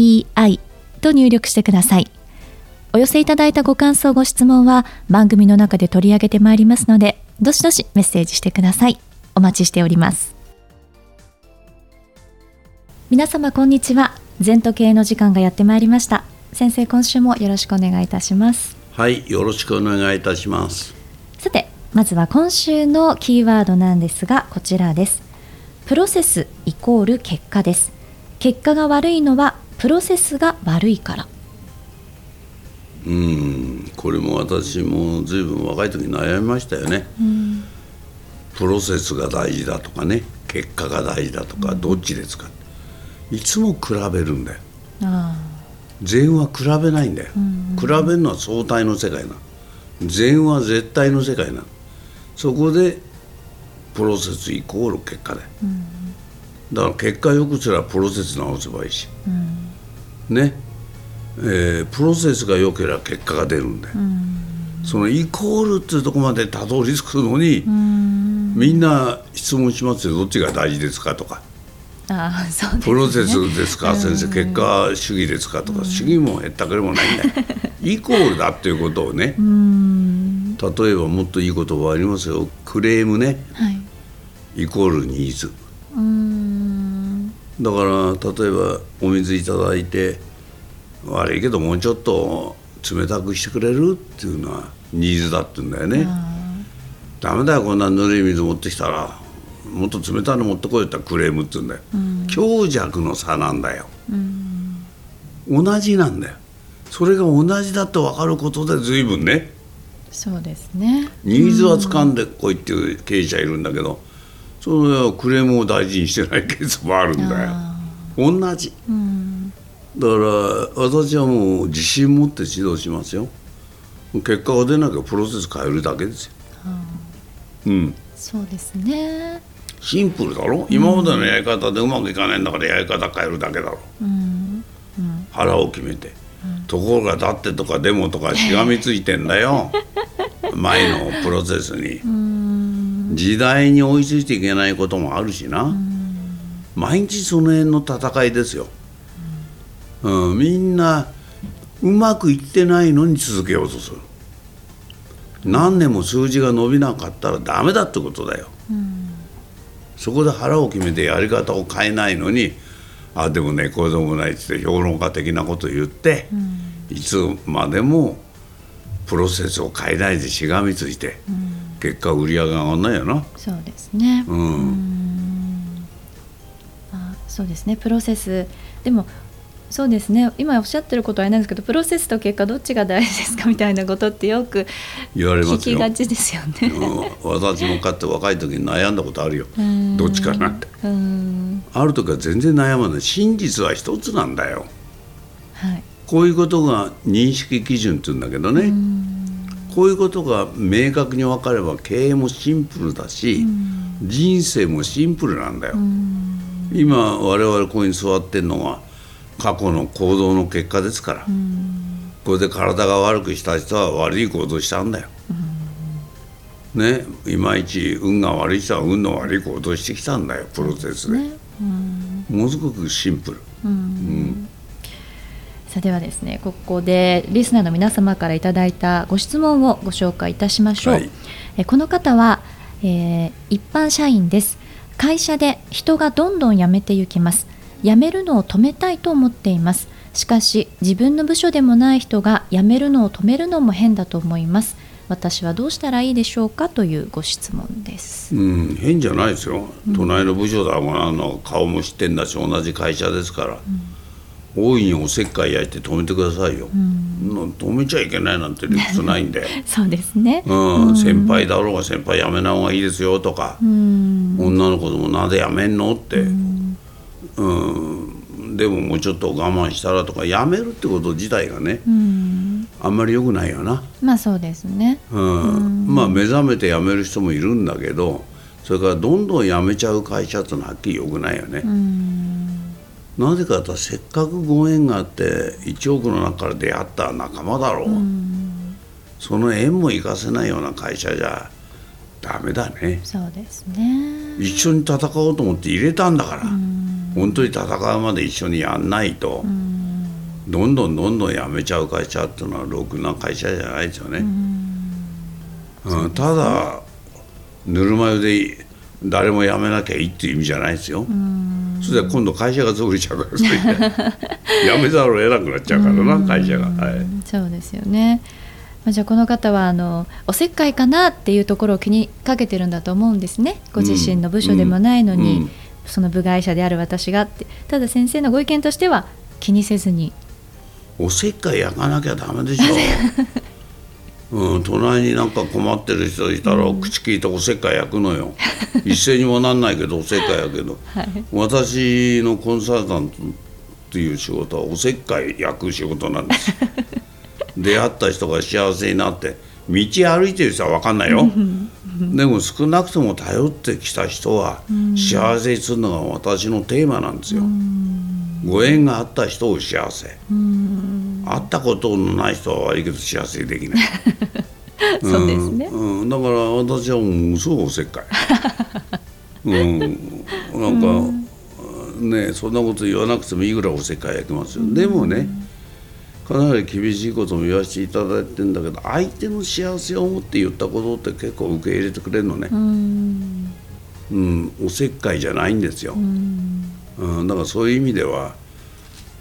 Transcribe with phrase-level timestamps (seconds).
[0.00, 0.60] ZENTOKEIEI
[1.00, 2.10] と入力してください。
[2.92, 8.98] お寄せいただいたご感想、ご質問は番組の中で取り上げてまいりますので、どしどしメッセージしてください。
[9.34, 10.34] お待ちしております。
[13.10, 14.12] 皆様こんにちは。
[14.40, 16.24] 全時計の時間がやってまいりました。
[16.52, 18.76] 先生、今週もよろしくお願いいたします。
[18.92, 20.94] はい、よろしくお願いいたします。
[21.38, 25.22] さて、まずは今週のキーワードなんですが、こちらです。
[25.86, 27.92] プロセスイコール結果です
[28.38, 31.26] 結果が悪いのはプロセスが悪いから。
[33.06, 37.64] うんこれも私もずいぶん若い時に悩みましたよね、うん、
[38.54, 42.48] プロセスが大事だとかね結果が大事だとか、うん、どっちですか。
[43.30, 44.60] いつも比べるんだよ。
[46.02, 49.34] 善は比べないんだよ、うん比べるのは相対の世界な
[50.02, 51.64] 善は絶対の世界な
[52.36, 52.98] そこで
[53.94, 55.84] プロセスイコール結果で、うん、
[56.72, 59.59] だから結果よくすればプロセス直せばいいし、うん、
[60.30, 60.54] ね、
[61.38, 67.64] えー、プロセスが良ければ結果が出るんで、うん、そのイコールっていうとこまでたどり着くのに、
[68.56, 70.14] みんな質問しますよ。
[70.14, 71.42] どっちが大事ですかとか。
[72.08, 75.84] ああそう、ね、プロセスですか先生結果主義ですかとか。
[75.84, 77.30] 主義もへったくれもないんだよ。
[77.82, 79.36] イコールだっていうことをね。
[80.60, 82.48] 例えばもっといい言葉ありますよ。
[82.64, 85.52] クレームね、はい、イコールニーズ
[87.60, 90.18] だから例えばお水いただいて
[91.06, 92.56] 悪いけどもうちょっと
[92.94, 96.06] 冷たくしてくれるっていうのはニーズだって言うんだよね。
[97.20, 99.20] ダメだよこんなぬるい水持ってきたら。
[99.70, 101.80] もっと冷たいの持ってこいってクレームって言うんだよ、
[102.26, 103.86] 強弱の差なんだよ。
[105.48, 106.34] 同じなんだよ。
[106.90, 109.52] それが同じだと分かることで随分ね。
[110.10, 111.08] そうですね。
[111.22, 114.02] ニーズは掴んでこいっていう経営者いるんだけど、
[114.60, 117.50] そのクレームを大事にしてないケースもあるんだよ。
[118.16, 119.52] 同じ、うん、
[119.96, 123.28] だから私はもう自信持って指導しますよ。
[124.12, 126.32] 結果が出なきゃプロセス変えるだけですよ、
[127.66, 129.40] うん、そうですね。
[129.80, 134.64] シンプルだろ、うん、今までのやり方でうまくいかないんだからやり方変えるだけだろ、うん。
[134.98, 136.12] うん、腹を決めて、
[136.66, 139.70] ところがだってとかでもとかしがみついてんだよ。
[140.54, 142.00] 前のプロセスに。
[143.12, 145.74] 時代に追いついていけないこともあるしな、
[146.74, 148.68] 毎日その辺の戦いですよ、
[150.02, 151.08] うん、みんな
[151.82, 153.98] うまくいってないのに続けようとする。
[155.44, 159.08] 何年も数字が伸びなかったらダメだってことだよ、うん、
[159.96, 162.52] そこで腹を決めてやり方を変えないのに
[163.14, 167.16] あでもねこうでもないって評論家的なこと言って、うん、いつ
[167.46, 168.18] までも
[169.06, 171.49] プロセスを変えないでしがみついて、うん
[171.80, 173.24] 結果売り上げ上がんないよな。
[173.36, 174.24] そうですね。
[174.28, 175.86] うん。
[176.92, 177.76] あそうですね。
[177.76, 178.46] プロセス。
[178.84, 179.06] でも
[179.70, 180.32] そうですね。
[180.36, 183.46] 今おっしゃってることはあれなんですけどプロセスと結果どっちが大事ですか？
[183.48, 184.66] みたいなことってよく
[185.14, 186.72] 言われます聞きがちですよね、
[187.22, 189.46] 私もかって若い時に悩んだことあるよ。
[189.96, 190.66] どっちかなって。
[191.72, 193.00] ある時は全然悩まない。
[193.00, 194.66] 真実は一つなんだよ、
[195.54, 198.72] はい、こういうことが認識基準って言うんだけどね
[199.74, 208.80] こういうことが明確に分かれば経営もシンプルだし、うん、人生もシンプルなんだよ、うん、今我々ここに座ってるのは
[209.38, 215.08] 過去の行動の結果ですから、うん、これで体が悪くした人は悪い行動したんだよ、
[216.74, 221.30] ねいまいち運が悪い人は運の悪い行動してきたんだよプロセスで、ね、
[222.28, 224.49] ものすごくシンプル、うん
[225.70, 231.08] さあではですねここでリスナーの皆様からいただいたご質問をご紹介いたしましょう、はい、
[231.58, 232.42] えこの方は、
[232.82, 234.58] えー、一般社員です。
[234.96, 237.46] 会社で人がどんどん辞めていきます。
[237.84, 239.86] 辞めるのを止めたいと思っています。
[240.12, 244.76] しかし自分の部署でもない人が辞めるのを止めるのも変だと思います。
[245.08, 248.34] 私はどうしたらいいでしょうかというご質問です。
[248.34, 249.68] うん、変じゃないですよ。
[249.94, 253.54] 隣の部署だもん、あの顔も知ってんだし、同じ会社ですから。
[253.54, 253.89] うん
[254.56, 259.46] 大いにおせっかい焼いて止めてくださいよ、うん、止めちゃいけないなんて理屈ないんで。
[259.66, 266.26] そうですね、うん、先輩だろうが先輩やめない方がいいですよとか、うん、女の子でもなぜやめんのって、
[267.36, 268.20] うん。
[268.56, 273.82] でももうちょっと我慢したらとかやめるってこと自体がね、うん、あんまり良くないよな。
[274.02, 275.58] まあそうですね、うん、う
[275.90, 278.24] ん、まあ目覚めて辞める人もいるんだけど
[278.64, 281.62] それからどんどん辞めちゃう会社ってのははっきり良くないよね、
[283.20, 287.88] なぜかとせっかくご縁があって1億の中から出会った仲間だろう、
[289.18, 291.50] その縁も生かせないような会社じゃ
[292.22, 293.00] ダメだね。
[293.04, 294.36] そうですね。
[294.38, 296.44] 一緒に戦おうと思って入れたんだから、
[297.14, 299.44] 本当に戦うまで一緒にやんないと、
[300.48, 304.24] どんどんどんどん辞めちゃう会社っていうのはろくな会社じゃないですよね。
[305.84, 306.80] うん、ただ
[307.66, 308.66] ぬるま湯で
[309.04, 311.06] 誰も辞めなきゃいいっていう意味じゃないですよ。
[311.82, 313.50] そ今度会社が潰れちゃうからそれ
[314.76, 316.66] 辞めざるを得なくなっちゃうからな会社が。
[316.66, 318.20] はい、そうですよね。
[318.86, 323.60] じゃあこの方はあのおせっかいかなっていうところを気にかけてるんだと思うんですね。
[323.72, 325.42] ご自身の部署でもないのに、うん。
[325.42, 325.50] うん、
[325.86, 327.46] その部外者である私がって。
[327.68, 329.06] ただ先生のご意見としては
[329.38, 330.12] 気にせずに。
[330.98, 332.64] おせっかい焼かなきゃダメでしょ
[334.32, 338.32] うん、隣になんか困ってる人いたら、口聞いておせっかい焼くのよ。
[338.84, 343.20] 一斉にもなんないけど おせっかい焼くけど、はい、私のコンサルタントっ
[343.90, 346.52] ていう仕事はおせっかい焼く仕事なんです。
[347.56, 349.36] 出会った人が幸せになって
[349.68, 351.28] 道歩いてる人は分かんないよ。
[352.00, 354.62] でも少なくとも頼ってきた人は
[354.96, 357.42] 幸せにするのが私のテーマなんですよ。
[358.44, 360.16] ご縁があった人を幸せ
[361.34, 363.84] 会ったことのない人は悪いけど幸せにできない。
[365.02, 368.04] そうですね、うん、だから私はもうすごいおせっかい。
[369.44, 370.24] うん。
[370.54, 371.20] なんか、
[372.00, 374.64] ねそんなこと言わなくてもいいぐらいおせっかい焼きますよ。
[374.72, 375.28] でもね、
[376.26, 382.48] かなり厳しいことも言わせていただいてるんだけど相手の幸せを思って言ったことって結構受け入れてくれるのね。
[382.50, 383.52] うん。
[384.12, 384.52] うん。
[384.64, 385.94] おせっかいじゃないんですよ。
[385.94, 387.26] うん。
[387.26, 388.34] だからそういう意味では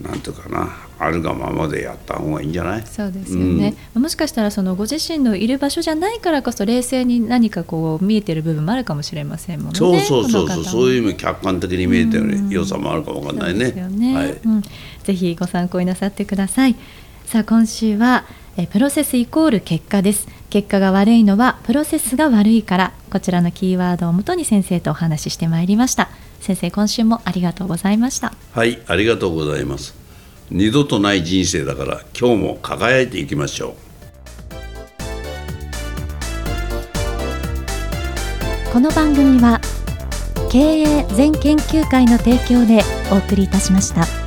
[0.00, 0.68] なんていうかな
[0.98, 2.86] あるがままでやった方がいいんじゃない？
[2.86, 9.78] そうですよね、うん、もしかしたらそのご自身のいる場所じゃないからこそ冷静に何かこう見えてる部分もあるかもしれませんもんね。
[9.78, 10.90] そうそうそうそうそう。
[10.90, 13.70] いう意味客観的に見えてる良さもあるかもわかんないね。
[13.72, 14.32] ね、はい。
[14.32, 14.62] うん、
[15.04, 16.74] ぜひご参考になさってください。
[17.26, 18.24] さあ今週は
[18.56, 20.26] えプロセスイコール結果です。
[20.50, 22.92] 結果が悪いのはプロセスが悪いから。
[23.10, 26.08] こちらのキーワードをもとに先生とお話ししてまいりました
[26.44, 28.34] 先生今週もありがとうございました。
[28.52, 29.94] はいありがとうございます。
[30.50, 33.74] 二度とない人生だから今日も輝いていきましょう。
[38.70, 39.58] この番組は
[40.50, 44.23] 経営全研究会の提供でお送りいたしました。